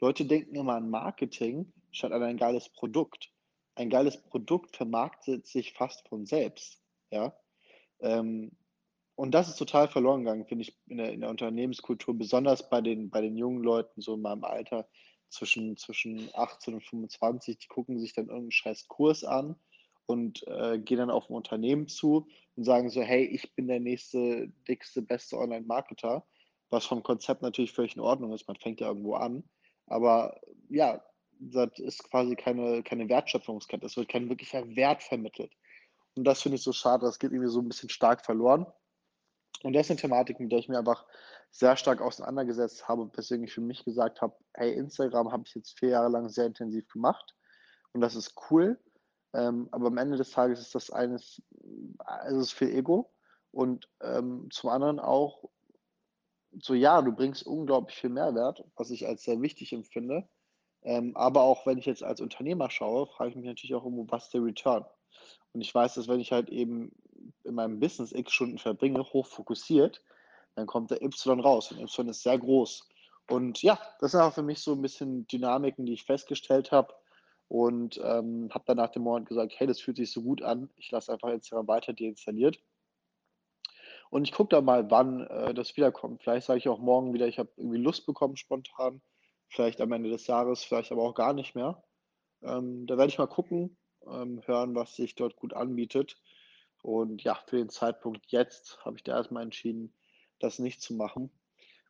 Leute 0.00 0.24
denken 0.24 0.54
immer 0.54 0.74
an 0.74 0.88
Marketing 0.88 1.72
statt 1.90 2.12
an 2.12 2.22
ein 2.22 2.36
geiles 2.36 2.68
Produkt. 2.68 3.30
Ein 3.74 3.90
geiles 3.90 4.22
Produkt 4.22 4.76
vermarktet 4.76 5.46
sich 5.46 5.72
fast 5.72 6.06
von 6.08 6.26
selbst. 6.26 6.80
Ja? 7.10 7.34
Ähm, 8.00 8.52
und 9.16 9.32
das 9.32 9.48
ist 9.48 9.56
total 9.56 9.88
verloren 9.88 10.20
gegangen, 10.20 10.46
finde 10.46 10.62
ich, 10.62 10.78
in 10.86 10.96
der, 10.96 11.12
in 11.12 11.20
der 11.20 11.30
Unternehmenskultur, 11.30 12.16
besonders 12.16 12.70
bei 12.70 12.80
den, 12.80 13.10
bei 13.10 13.20
den 13.20 13.36
jungen 13.36 13.62
Leuten, 13.62 14.00
so 14.00 14.14
in 14.14 14.22
meinem 14.22 14.44
Alter, 14.44 14.88
zwischen, 15.28 15.76
zwischen 15.76 16.30
18 16.34 16.74
und 16.74 16.84
25, 16.84 17.58
die 17.58 17.68
gucken 17.68 17.98
sich 17.98 18.14
dann 18.14 18.26
irgendeinen 18.26 18.52
scheiß 18.52 18.88
Kurs 18.88 19.24
an 19.24 19.56
und 20.10 20.46
äh, 20.48 20.78
gehen 20.78 20.98
dann 20.98 21.10
auf 21.10 21.30
ein 21.30 21.34
Unternehmen 21.34 21.88
zu 21.88 22.28
und 22.56 22.64
sagen 22.64 22.90
so, 22.90 23.00
hey, 23.00 23.24
ich 23.24 23.54
bin 23.54 23.68
der 23.68 23.80
nächste, 23.80 24.48
dickste, 24.68 25.02
beste 25.02 25.38
Online-Marketer, 25.38 26.26
was 26.68 26.86
vom 26.86 27.02
Konzept 27.02 27.42
natürlich 27.42 27.72
völlig 27.72 27.96
in 27.96 28.02
Ordnung 28.02 28.32
ist, 28.32 28.48
man 28.48 28.56
fängt 28.56 28.80
ja 28.80 28.88
irgendwo 28.88 29.14
an, 29.14 29.44
aber 29.86 30.40
ja, 30.68 31.02
das 31.38 31.78
ist 31.78 32.02
quasi 32.10 32.36
keine, 32.36 32.82
keine 32.82 33.08
Wertschöpfungskette, 33.08 33.86
es 33.86 33.96
wird 33.96 34.08
kein 34.08 34.28
wirklicher 34.28 34.66
Wert 34.76 35.02
vermittelt. 35.02 35.52
Und 36.16 36.24
das 36.24 36.42
finde 36.42 36.56
ich 36.56 36.62
so 36.62 36.72
schade, 36.72 37.06
das 37.06 37.18
geht 37.18 37.30
irgendwie 37.32 37.50
so 37.50 37.60
ein 37.60 37.68
bisschen 37.68 37.88
stark 37.88 38.24
verloren. 38.24 38.66
Und 39.62 39.74
das 39.74 39.86
sind 39.86 40.00
Thematiken, 40.00 40.44
mit 40.44 40.52
der 40.52 40.58
ich 40.58 40.68
mir 40.68 40.78
einfach 40.78 41.06
sehr 41.50 41.76
stark 41.76 42.00
auseinandergesetzt 42.00 42.88
habe, 42.88 43.10
weswegen 43.14 43.44
ich 43.44 43.52
für 43.52 43.60
mich 43.60 43.84
gesagt 43.84 44.20
habe, 44.20 44.34
hey, 44.54 44.72
Instagram 44.74 45.32
habe 45.32 45.44
ich 45.46 45.54
jetzt 45.54 45.78
vier 45.78 45.90
Jahre 45.90 46.10
lang 46.10 46.28
sehr 46.28 46.46
intensiv 46.46 46.88
gemacht 46.88 47.34
und 47.92 48.00
das 48.00 48.14
ist 48.14 48.34
cool. 48.50 48.78
Ähm, 49.32 49.68
aber 49.70 49.86
am 49.88 49.98
Ende 49.98 50.16
des 50.16 50.32
Tages 50.32 50.60
ist 50.60 50.74
das 50.74 50.90
eines, 50.90 51.42
also 51.98 52.40
es 52.40 52.46
ist 52.46 52.52
viel 52.52 52.70
Ego 52.70 53.10
und 53.52 53.88
ähm, 54.00 54.48
zum 54.50 54.70
anderen 54.70 54.98
auch 54.98 55.48
so, 56.58 56.74
ja, 56.74 57.00
du 57.00 57.12
bringst 57.12 57.46
unglaublich 57.46 57.96
viel 57.96 58.10
Mehrwert, 58.10 58.64
was 58.76 58.90
ich 58.90 59.06
als 59.06 59.22
sehr 59.22 59.40
wichtig 59.40 59.72
empfinde. 59.72 60.28
Ähm, 60.82 61.16
aber 61.16 61.42
auch 61.42 61.66
wenn 61.66 61.78
ich 61.78 61.86
jetzt 61.86 62.02
als 62.02 62.20
Unternehmer 62.20 62.70
schaue, 62.70 63.06
frage 63.06 63.30
ich 63.30 63.36
mich 63.36 63.44
natürlich 63.44 63.74
auch 63.74 63.84
immer, 63.84 64.04
was 64.08 64.30
der 64.30 64.42
Return? 64.42 64.84
Und 65.52 65.60
ich 65.60 65.74
weiß, 65.74 65.94
dass 65.94 66.08
wenn 66.08 66.20
ich 66.20 66.32
halt 66.32 66.48
eben 66.48 66.90
in 67.44 67.54
meinem 67.54 67.78
Business 67.78 68.12
x 68.12 68.32
Stunden 68.32 68.58
verbringe, 68.58 69.04
hoch 69.12 69.26
fokussiert, 69.26 70.02
dann 70.54 70.66
kommt 70.66 70.90
der 70.90 71.02
Y 71.02 71.40
raus 71.40 71.70
und 71.70 71.80
Y 71.80 72.08
ist 72.08 72.22
sehr 72.22 72.38
groß. 72.38 72.88
Und 73.28 73.62
ja, 73.62 73.78
das 74.00 74.12
sind 74.12 74.20
auch 74.20 74.32
für 74.32 74.42
mich 74.42 74.60
so 74.60 74.72
ein 74.72 74.82
bisschen 74.82 75.26
Dynamiken, 75.28 75.86
die 75.86 75.92
ich 75.92 76.04
festgestellt 76.04 76.72
habe 76.72 76.94
und 77.50 78.00
ähm, 78.04 78.48
habe 78.54 78.62
dann 78.64 78.76
nach 78.76 78.90
dem 78.90 79.02
Monat 79.02 79.26
gesagt, 79.26 79.54
hey, 79.56 79.66
das 79.66 79.80
fühlt 79.80 79.96
sich 79.96 80.12
so 80.12 80.22
gut 80.22 80.40
an, 80.40 80.70
ich 80.76 80.88
lasse 80.92 81.12
einfach 81.12 81.30
Instagram 81.30 81.66
weiter 81.66 81.92
deinstalliert. 81.92 82.60
Und 84.08 84.22
ich 84.22 84.30
gucke 84.30 84.54
da 84.54 84.60
mal, 84.60 84.88
wann 84.88 85.26
äh, 85.26 85.52
das 85.52 85.76
wiederkommt. 85.76 86.22
Vielleicht 86.22 86.46
sage 86.46 86.58
ich 86.58 86.68
auch 86.68 86.78
morgen 86.78 87.12
wieder, 87.12 87.26
ich 87.26 87.40
habe 87.40 87.50
irgendwie 87.56 87.78
Lust 87.78 88.06
bekommen 88.06 88.36
spontan. 88.36 89.02
vielleicht 89.48 89.80
am 89.80 89.90
Ende 89.90 90.10
des 90.10 90.28
Jahres, 90.28 90.62
vielleicht 90.62 90.92
aber 90.92 91.02
auch 91.02 91.14
gar 91.14 91.32
nicht 91.32 91.56
mehr. 91.56 91.82
Ähm, 92.40 92.86
da 92.86 92.96
werde 92.96 93.10
ich 93.10 93.18
mal 93.18 93.26
gucken, 93.26 93.76
ähm, 94.06 94.42
hören, 94.46 94.76
was 94.76 94.94
sich 94.94 95.16
dort 95.16 95.34
gut 95.34 95.52
anbietet. 95.52 96.18
Und 96.82 97.24
ja, 97.24 97.34
für 97.48 97.56
den 97.56 97.68
Zeitpunkt 97.68 98.26
jetzt 98.28 98.78
habe 98.84 98.96
ich 98.96 99.02
da 99.02 99.16
erstmal 99.16 99.42
entschieden, 99.42 99.92
das 100.38 100.60
nicht 100.60 100.82
zu 100.82 100.94
machen. 100.94 101.32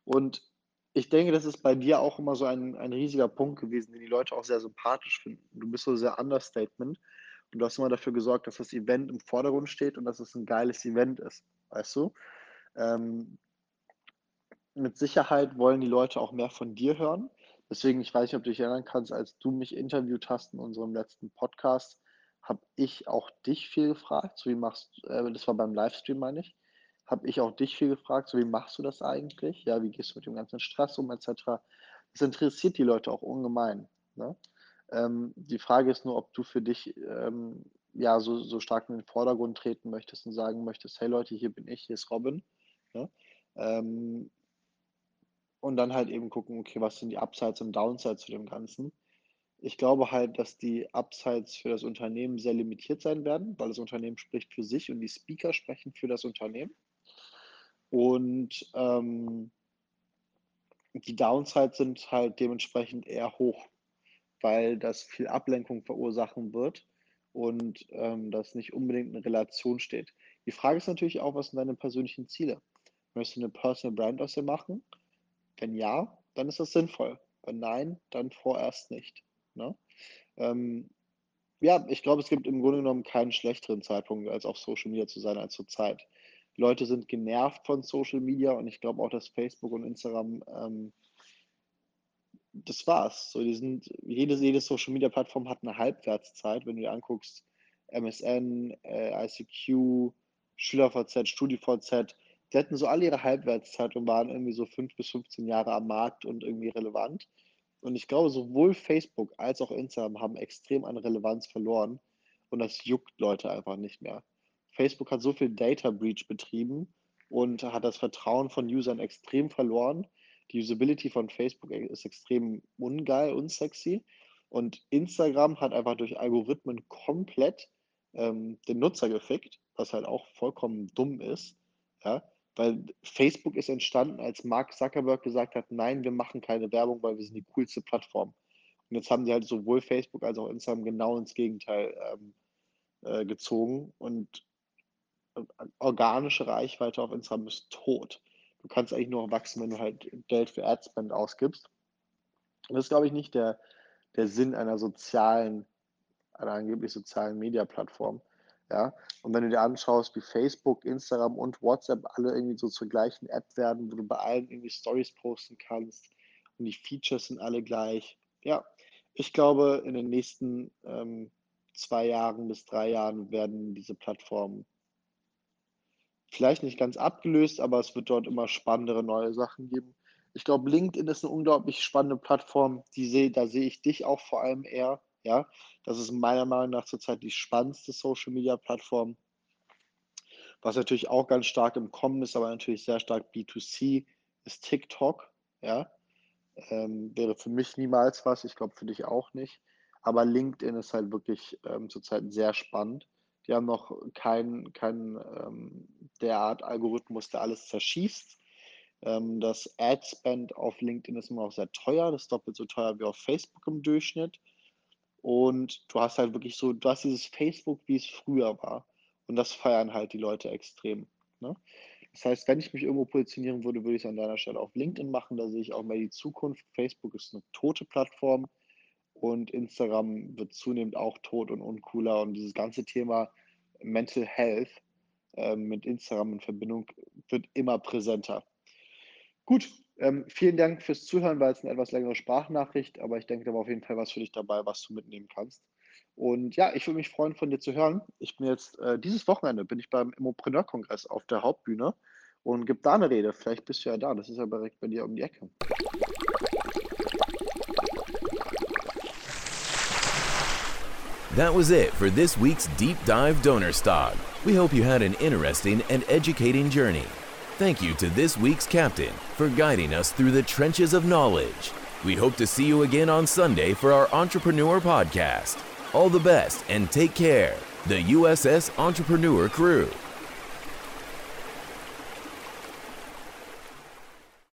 Und 0.05 0.43
ich 0.93 1.09
denke, 1.09 1.31
das 1.31 1.45
ist 1.45 1.57
bei 1.57 1.75
dir 1.75 1.99
auch 1.99 2.19
immer 2.19 2.35
so 2.35 2.45
ein, 2.45 2.75
ein 2.77 2.93
riesiger 2.93 3.27
Punkt 3.27 3.59
gewesen, 3.59 3.93
den 3.93 4.01
die 4.01 4.07
Leute 4.07 4.35
auch 4.35 4.43
sehr 4.43 4.59
sympathisch 4.59 5.21
finden. 5.21 5.47
Du 5.53 5.69
bist 5.69 5.85
so 5.85 5.95
sehr 5.95 6.19
Understatement 6.19 6.99
und 7.53 7.59
du 7.59 7.65
hast 7.65 7.77
immer 7.77 7.89
dafür 7.89 8.13
gesorgt, 8.13 8.47
dass 8.47 8.57
das 8.57 8.73
Event 8.73 9.09
im 9.09 9.19
Vordergrund 9.19 9.69
steht 9.69 9.97
und 9.97 10.05
dass 10.05 10.19
es 10.19 10.35
ein 10.35 10.45
geiles 10.45 10.83
Event 10.83 11.19
ist. 11.19 11.45
Weißt 11.69 11.95
du? 11.95 12.13
Ähm, 12.75 13.37
mit 14.73 14.97
Sicherheit 14.97 15.57
wollen 15.57 15.81
die 15.81 15.87
Leute 15.87 16.19
auch 16.19 16.33
mehr 16.33 16.49
von 16.49 16.75
dir 16.75 16.97
hören. 16.97 17.29
Deswegen, 17.69 18.01
ich 18.01 18.13
weiß 18.13 18.23
nicht, 18.23 18.35
ob 18.35 18.43
du 18.43 18.49
dich 18.49 18.59
erinnern 18.59 18.85
kannst, 18.85 19.13
als 19.13 19.37
du 19.37 19.51
mich 19.51 19.75
interviewt 19.75 20.29
hast 20.29 20.53
in 20.53 20.59
unserem 20.59 20.93
letzten 20.93 21.31
Podcast, 21.31 21.97
habe 22.41 22.59
ich 22.75 23.07
auch 23.07 23.29
dich 23.45 23.69
viel 23.69 23.89
gefragt, 23.89 24.39
so 24.39 24.49
wie 24.49 24.55
machst, 24.55 25.01
äh, 25.05 25.31
das 25.31 25.47
war 25.47 25.53
beim 25.53 25.73
Livestream, 25.73 26.19
meine 26.19 26.41
ich, 26.41 26.55
habe 27.11 27.27
ich 27.27 27.41
auch 27.41 27.51
dich 27.51 27.75
viel 27.77 27.89
gefragt, 27.89 28.29
so 28.29 28.37
wie 28.37 28.45
machst 28.45 28.77
du 28.77 28.83
das 28.83 29.01
eigentlich? 29.01 29.65
Ja, 29.65 29.83
wie 29.83 29.91
gehst 29.91 30.11
du 30.11 30.19
mit 30.19 30.25
dem 30.25 30.35
ganzen 30.35 30.59
Stress 30.59 30.97
um, 30.97 31.11
etc. 31.11 31.61
Das 32.13 32.21
interessiert 32.21 32.77
die 32.77 32.83
Leute 32.83 33.11
auch 33.11 33.21
ungemein. 33.21 33.87
Ne? 34.15 34.35
Ähm, 34.91 35.33
die 35.35 35.59
Frage 35.59 35.91
ist 35.91 36.05
nur, 36.05 36.15
ob 36.15 36.33
du 36.33 36.43
für 36.43 36.61
dich 36.61 36.95
ähm, 36.97 37.65
ja 37.93 38.19
so, 38.21 38.41
so 38.41 38.61
stark 38.61 38.89
in 38.89 38.95
den 38.95 39.05
Vordergrund 39.05 39.57
treten 39.57 39.89
möchtest 39.89 40.25
und 40.25 40.31
sagen 40.31 40.63
möchtest, 40.63 41.01
hey 41.01 41.09
Leute, 41.09 41.35
hier 41.35 41.53
bin 41.53 41.67
ich, 41.67 41.81
hier 41.83 41.95
ist 41.95 42.09
Robin. 42.09 42.43
Ne? 42.93 43.11
Ähm, 43.55 44.31
und 45.59 45.75
dann 45.75 45.93
halt 45.93 46.09
eben 46.09 46.29
gucken, 46.29 46.59
okay, 46.59 46.79
was 46.79 46.97
sind 46.97 47.09
die 47.09 47.17
Upsides 47.17 47.61
und 47.61 47.73
Downsides 47.73 48.21
zu 48.21 48.31
dem 48.31 48.47
Ganzen. 48.47 48.93
Ich 49.59 49.77
glaube 49.77 50.11
halt, 50.11 50.39
dass 50.39 50.57
die 50.57 50.87
Upsides 50.93 51.55
für 51.55 51.69
das 51.69 51.83
Unternehmen 51.83 52.39
sehr 52.39 52.53
limitiert 52.53 53.01
sein 53.01 53.25
werden, 53.25 53.59
weil 53.59 53.67
das 53.67 53.77
Unternehmen 53.77 54.17
spricht 54.17 54.53
für 54.53 54.63
sich 54.63 54.89
und 54.89 55.01
die 55.01 55.09
Speaker 55.09 55.53
sprechen 55.53 55.93
für 55.93 56.07
das 56.07 56.23
Unternehmen. 56.23 56.73
Und 57.91 58.65
ähm, 58.73 59.51
die 60.93 61.15
Downsides 61.15 61.77
sind 61.77 62.11
halt 62.11 62.39
dementsprechend 62.39 63.05
eher 63.05 63.37
hoch, 63.37 63.67
weil 64.41 64.77
das 64.77 65.03
viel 65.03 65.27
Ablenkung 65.27 65.83
verursachen 65.83 66.53
wird 66.53 66.87
und 67.33 67.85
ähm, 67.89 68.31
das 68.31 68.55
nicht 68.55 68.73
unbedingt 68.73 69.13
in 69.13 69.21
Relation 69.21 69.79
steht. 69.79 70.13
Die 70.45 70.51
Frage 70.51 70.77
ist 70.77 70.87
natürlich 70.87 71.19
auch, 71.19 71.35
was 71.35 71.49
sind 71.49 71.57
deine 71.57 71.75
persönlichen 71.75 72.27
Ziele? 72.27 72.61
Möchtest 73.13 73.37
du 73.37 73.41
eine 73.41 73.49
Personal 73.49 73.95
Brand 73.95 74.21
aus 74.21 74.33
dir 74.33 74.43
machen? 74.43 74.83
Wenn 75.59 75.75
ja, 75.75 76.17
dann 76.33 76.47
ist 76.47 76.59
das 76.59 76.71
sinnvoll. 76.71 77.19
Wenn 77.43 77.59
nein, 77.59 77.99
dann 78.09 78.31
vorerst 78.31 78.89
nicht. 78.89 79.23
Ne? 79.53 79.75
Ähm, 80.37 80.89
ja, 81.59 81.85
ich 81.89 82.03
glaube, 82.03 82.21
es 82.21 82.29
gibt 82.29 82.47
im 82.47 82.61
Grunde 82.61 82.77
genommen 82.77 83.03
keinen 83.03 83.31
schlechteren 83.31 83.81
Zeitpunkt, 83.81 84.29
als 84.29 84.45
auf 84.45 84.57
Social 84.57 84.91
Media 84.91 85.07
zu 85.07 85.19
sein 85.19 85.37
als 85.37 85.53
zur 85.53 85.67
Zeit. 85.67 86.07
Leute 86.61 86.85
sind 86.85 87.07
genervt 87.07 87.65
von 87.65 87.83
Social 87.83 88.21
Media 88.21 88.51
und 88.51 88.67
ich 88.67 88.79
glaube 88.79 89.01
auch, 89.01 89.09
dass 89.09 89.27
Facebook 89.27 89.71
und 89.71 89.83
Instagram 89.83 90.43
ähm, 90.47 90.93
das 92.53 92.85
war's. 92.85 93.31
So, 93.31 93.41
die 93.41 93.55
sind, 93.55 93.89
jede, 94.01 94.35
jede 94.35 94.61
Social 94.61 94.93
Media 94.93 95.09
Plattform 95.09 95.49
hat 95.49 95.59
eine 95.63 95.77
Halbwertszeit. 95.77 96.65
Wenn 96.65 96.75
du 96.75 96.83
dir 96.83 96.91
anguckst, 96.91 97.43
MSN, 97.87 98.75
äh, 98.83 99.25
ICQ, 99.25 100.13
SchülerVZ, 100.55 101.27
StudiVZ, 101.27 102.15
die 102.53 102.57
hatten 102.57 102.77
so 102.77 102.87
alle 102.87 103.05
ihre 103.05 103.23
Halbwertszeit 103.23 103.95
und 103.95 104.07
waren 104.07 104.29
irgendwie 104.29 104.53
so 104.53 104.65
fünf 104.65 104.95
bis 104.95 105.09
15 105.09 105.47
Jahre 105.47 105.73
am 105.73 105.87
Markt 105.87 106.25
und 106.25 106.43
irgendwie 106.43 106.69
relevant. 106.69 107.27
Und 107.79 107.95
ich 107.95 108.07
glaube, 108.07 108.29
sowohl 108.29 108.73
Facebook 108.73 109.33
als 109.37 109.61
auch 109.61 109.71
Instagram 109.71 110.21
haben 110.21 110.35
extrem 110.35 110.85
an 110.85 110.97
Relevanz 110.97 111.47
verloren. 111.47 111.99
Und 112.49 112.59
das 112.59 112.83
juckt 112.85 113.19
Leute 113.19 113.49
einfach 113.49 113.77
nicht 113.77 114.01
mehr. 114.01 114.23
Facebook 114.71 115.11
hat 115.11 115.21
so 115.21 115.33
viel 115.33 115.49
Data 115.49 115.91
Breach 115.91 116.27
betrieben 116.27 116.93
und 117.29 117.63
hat 117.63 117.83
das 117.83 117.97
Vertrauen 117.97 118.49
von 118.49 118.67
Usern 118.67 118.99
extrem 118.99 119.49
verloren. 119.49 120.07
Die 120.51 120.59
Usability 120.59 121.09
von 121.09 121.29
Facebook 121.29 121.71
ist 121.71 122.05
extrem 122.05 122.61
ungeil, 122.77 123.33
unsexy. 123.33 124.03
Und 124.49 124.85
Instagram 124.89 125.61
hat 125.61 125.73
einfach 125.73 125.95
durch 125.95 126.19
Algorithmen 126.19 126.87
komplett 126.89 127.69
ähm, 128.13 128.59
den 128.67 128.79
Nutzer 128.79 129.07
gefickt, 129.07 129.61
was 129.75 129.93
halt 129.93 130.05
auch 130.05 130.27
vollkommen 130.33 130.87
dumm 130.93 131.21
ist. 131.21 131.57
Ja? 132.03 132.23
Weil 132.55 132.85
Facebook 133.01 133.55
ist 133.55 133.69
entstanden, 133.69 134.19
als 134.19 134.43
Mark 134.43 134.73
Zuckerberg 134.73 135.23
gesagt 135.23 135.55
hat, 135.55 135.71
nein, 135.71 136.03
wir 136.03 136.11
machen 136.11 136.41
keine 136.41 136.69
Werbung, 136.71 137.01
weil 137.01 137.17
wir 137.17 137.23
sind 137.23 137.35
die 137.35 137.45
coolste 137.53 137.81
Plattform. 137.81 138.33
Und 138.89 138.95
jetzt 138.97 139.09
haben 139.09 139.25
sie 139.25 139.31
halt 139.31 139.45
sowohl 139.45 139.79
Facebook 139.79 140.23
als 140.23 140.37
auch 140.37 140.49
Instagram 140.49 140.83
genau 140.83 141.17
ins 141.17 141.33
Gegenteil 141.33 141.95
ähm, 142.11 142.33
äh, 143.03 143.25
gezogen. 143.25 143.93
Und 143.97 144.27
organische 145.81 146.47
Reichweite 146.47 147.01
auf 147.01 147.11
Instagram 147.11 147.47
ist 147.47 147.69
tot. 147.71 148.21
Du 148.61 148.67
kannst 148.67 148.93
eigentlich 148.93 149.09
nur 149.09 149.31
wachsen, 149.31 149.61
wenn 149.61 149.71
du 149.71 149.79
halt 149.79 150.07
Geld 150.27 150.49
für 150.49 150.65
Adspend 150.65 151.11
ausgibst. 151.11 151.69
Das 152.69 152.85
ist, 152.85 152.89
glaube 152.89 153.07
ich, 153.07 153.11
nicht 153.11 153.33
der, 153.33 153.59
der 154.15 154.27
Sinn 154.27 154.53
einer 154.53 154.77
sozialen, 154.77 155.65
einer 156.33 156.53
angeblich 156.53 156.91
sozialen 156.91 157.39
Media-Plattform. 157.39 158.21
Ja? 158.69 158.93
Und 159.23 159.33
wenn 159.33 159.43
du 159.43 159.49
dir 159.49 159.61
anschaust, 159.61 160.15
wie 160.15 160.21
Facebook, 160.21 160.85
Instagram 160.85 161.37
und 161.37 161.61
WhatsApp 161.61 162.05
alle 162.13 162.33
irgendwie 162.33 162.57
so 162.57 162.69
zur 162.69 162.87
gleichen 162.87 163.27
App 163.29 163.45
werden, 163.57 163.91
wo 163.91 163.95
du 163.95 164.03
bei 164.03 164.17
allen 164.17 164.49
irgendwie 164.49 164.69
Stories 164.69 165.11
posten 165.11 165.57
kannst 165.57 166.05
und 166.57 166.65
die 166.65 166.73
Features 166.73 167.27
sind 167.27 167.39
alle 167.39 167.63
gleich. 167.63 168.17
Ja, 168.43 168.63
ich 169.13 169.33
glaube, 169.33 169.81
in 169.85 169.95
den 169.95 170.09
nächsten 170.09 170.71
ähm, 170.83 171.31
zwei 171.73 172.05
Jahren 172.05 172.47
bis 172.47 172.65
drei 172.65 172.89
Jahren 172.89 173.31
werden 173.31 173.75
diese 173.75 173.95
Plattformen 173.95 174.65
vielleicht 176.31 176.63
nicht 176.63 176.79
ganz 176.79 176.97
abgelöst, 176.97 177.59
aber 177.59 177.79
es 177.79 177.93
wird 177.95 178.09
dort 178.09 178.25
immer 178.25 178.47
spannendere 178.47 179.03
neue 179.03 179.33
Sachen 179.33 179.69
geben. 179.69 179.95
Ich 180.33 180.45
glaube, 180.45 180.69
LinkedIn 180.69 181.07
ist 181.07 181.25
eine 181.25 181.33
unglaublich 181.33 181.83
spannende 181.83 182.15
Plattform. 182.15 182.83
Die 182.95 183.07
seh, 183.07 183.29
da 183.29 183.47
sehe 183.47 183.67
ich 183.67 183.81
dich 183.81 184.05
auch 184.05 184.21
vor 184.21 184.41
allem 184.41 184.63
eher. 184.63 185.01
Ja, 185.23 185.47
das 185.83 185.99
ist 185.99 186.11
meiner 186.11 186.45
Meinung 186.45 186.71
nach 186.71 186.85
zurzeit 186.85 187.21
die 187.21 187.29
spannendste 187.29 187.91
Social 187.91 188.33
Media 188.33 188.57
Plattform. 188.57 189.17
Was 190.61 190.77
natürlich 190.77 191.09
auch 191.09 191.27
ganz 191.27 191.47
stark 191.47 191.75
im 191.75 191.91
Kommen 191.91 192.21
ist, 192.21 192.35
aber 192.35 192.49
natürlich 192.49 192.85
sehr 192.85 192.99
stark 192.99 193.33
B2C, 193.35 194.05
ist 194.45 194.63
TikTok. 194.63 195.29
Ja, 195.61 195.91
ähm, 196.55 197.11
wäre 197.15 197.35
für 197.35 197.49
mich 197.49 197.77
niemals 197.77 198.25
was. 198.25 198.45
Ich 198.45 198.55
glaube 198.55 198.73
für 198.75 198.85
dich 198.85 199.05
auch 199.05 199.33
nicht. 199.33 199.61
Aber 200.01 200.25
LinkedIn 200.25 200.75
ist 200.75 200.93
halt 200.93 201.11
wirklich 201.11 201.59
ähm, 201.65 201.89
zurzeit 201.89 202.31
sehr 202.31 202.53
spannend. 202.53 203.07
Die 203.51 203.55
haben 203.55 203.65
noch 203.65 203.91
keinen 204.13 204.71
kein, 204.71 205.17
ähm, 205.17 205.89
derart 206.21 206.63
Algorithmus, 206.63 207.27
der 207.27 207.41
alles 207.41 207.67
zerschießt. 207.67 208.39
Ähm, 209.01 209.41
das 209.41 209.69
Ad-Spend 209.77 210.55
auf 210.55 210.79
LinkedIn 210.79 211.17
ist 211.19 211.31
immer 211.31 211.41
noch 211.43 211.51
sehr 211.51 211.69
teuer. 211.73 212.13
Das 212.13 212.21
ist 212.21 212.31
doppelt 212.31 212.55
so 212.55 212.63
teuer 212.63 212.97
wie 212.97 213.03
auf 213.03 213.17
Facebook 213.17 213.67
im 213.67 213.81
Durchschnitt. 213.81 214.39
Und 215.21 215.83
du 215.89 215.99
hast 215.99 216.17
halt 216.17 216.31
wirklich 216.31 216.55
so, 216.55 216.71
du 216.71 216.87
hast 216.87 217.03
dieses 217.03 217.25
Facebook, 217.25 217.81
wie 217.87 217.97
es 217.97 218.05
früher 218.05 218.57
war. 218.63 218.87
Und 219.27 219.35
das 219.35 219.51
feiern 219.51 219.93
halt 219.93 220.13
die 220.13 220.17
Leute 220.17 220.49
extrem. 220.49 221.07
Ne? 221.41 221.53
Das 222.13 222.23
heißt, 222.23 222.47
wenn 222.47 222.59
ich 222.59 222.71
mich 222.71 222.83
irgendwo 222.83 223.03
positionieren 223.03 223.65
würde, 223.65 223.83
würde 223.83 223.97
ich 223.97 224.03
es 224.03 224.09
an 224.09 224.15
deiner 224.15 224.37
Stelle 224.37 224.61
auf 224.61 224.73
LinkedIn 224.75 225.11
machen. 225.11 225.35
Da 225.35 225.49
sehe 225.49 225.59
ich 225.59 225.73
auch 225.73 225.83
mehr 225.83 225.97
die 225.97 226.09
Zukunft. 226.09 226.65
Facebook 226.73 227.15
ist 227.15 227.33
eine 227.33 227.43
tote 227.51 227.83
Plattform 227.83 228.47
und 229.21 229.51
Instagram 229.51 230.35
wird 230.35 230.53
zunehmend 230.53 230.97
auch 230.97 231.17
tot 231.19 231.51
und 231.51 231.61
uncooler. 231.61 232.21
Und 232.21 232.33
dieses 232.33 232.53
ganze 232.53 232.83
Thema 232.83 233.31
Mental 233.81 234.25
Health 234.25 234.69
äh, 235.37 235.55
mit 235.55 235.85
Instagram 235.85 236.33
in 236.33 236.39
Verbindung 236.39 236.87
wird 237.29 237.45
immer 237.53 237.77
präsenter. 237.77 238.43
Gut, 239.45 239.71
ähm, 239.99 240.25
vielen 240.27 240.57
Dank 240.57 240.81
fürs 240.81 241.05
Zuhören, 241.05 241.39
weil 241.39 241.51
es 241.51 241.63
eine 241.63 241.71
etwas 241.71 241.91
längere 241.91 242.15
Sprachnachricht, 242.15 242.99
aber 242.99 243.17
ich 243.17 243.27
denke, 243.27 243.45
da 243.45 243.53
war 243.53 243.61
auf 243.61 243.67
jeden 243.67 243.83
Fall 243.83 243.97
was 243.97 244.11
für 244.11 244.19
dich 244.19 244.31
dabei, 244.31 244.65
was 244.65 244.81
du 244.83 244.93
mitnehmen 244.93 245.27
kannst. 245.33 245.63
Und 246.15 246.55
ja, 246.55 246.73
ich 246.73 246.87
würde 246.87 246.97
mich 246.97 247.09
freuen, 247.09 247.35
von 247.35 247.51
dir 247.51 247.59
zu 247.59 247.73
hören. 247.73 248.01
Ich 248.17 248.37
bin 248.37 248.47
jetzt, 248.47 248.79
äh, 248.79 248.97
dieses 248.97 249.27
Wochenende 249.27 249.65
bin 249.65 249.79
ich 249.79 249.89
beim 249.91 250.13
Immopreneur-Kongress 250.17 251.05
auf 251.05 251.25
der 251.25 251.43
Hauptbühne 251.43 251.93
und 252.43 252.65
gebe 252.65 252.79
da 252.81 252.95
eine 252.95 253.09
Rede. 253.09 253.33
Vielleicht 253.33 253.65
bist 253.65 253.85
du 253.85 253.89
ja 253.89 253.97
da, 253.97 254.15
das 254.15 254.29
ist 254.29 254.37
ja 254.37 254.47
direkt 254.47 254.79
bei 254.79 254.87
dir 254.87 255.05
um 255.05 255.15
die 255.15 255.21
Ecke. 255.21 255.49
That 261.35 261.53
was 261.53 261.71
it 261.71 261.93
for 261.93 262.09
this 262.09 262.37
week's 262.37 262.67
Deep 262.75 262.97
Dive 263.05 263.41
Donnerstag. 263.41 264.17
We 264.43 264.53
hope 264.53 264.73
you 264.73 264.83
had 264.83 265.01
an 265.01 265.13
interesting 265.13 265.81
and 265.89 266.03
educating 266.09 266.69
journey. 266.69 267.05
Thank 267.57 267.81
you 267.81 267.93
to 267.95 268.09
this 268.09 268.37
week's 268.37 268.67
captain 268.67 269.13
for 269.37 269.47
guiding 269.47 269.93
us 269.93 270.11
through 270.11 270.31
the 270.31 270.43
trenches 270.43 270.93
of 270.93 271.05
knowledge. 271.05 271.71
We 272.03 272.15
hope 272.15 272.35
to 272.35 272.45
see 272.45 272.65
you 272.65 272.83
again 272.83 273.09
on 273.09 273.25
Sunday 273.27 273.73
for 273.73 273.93
our 273.93 274.09
Entrepreneur 274.11 274.81
Podcast. 274.81 275.63
All 275.93 276.09
the 276.09 276.19
best 276.19 276.65
and 276.67 276.91
take 276.91 277.15
care. 277.15 277.55
The 277.85 278.03
USS 278.03 278.77
Entrepreneur 278.77 279.47
Crew. 279.47 279.89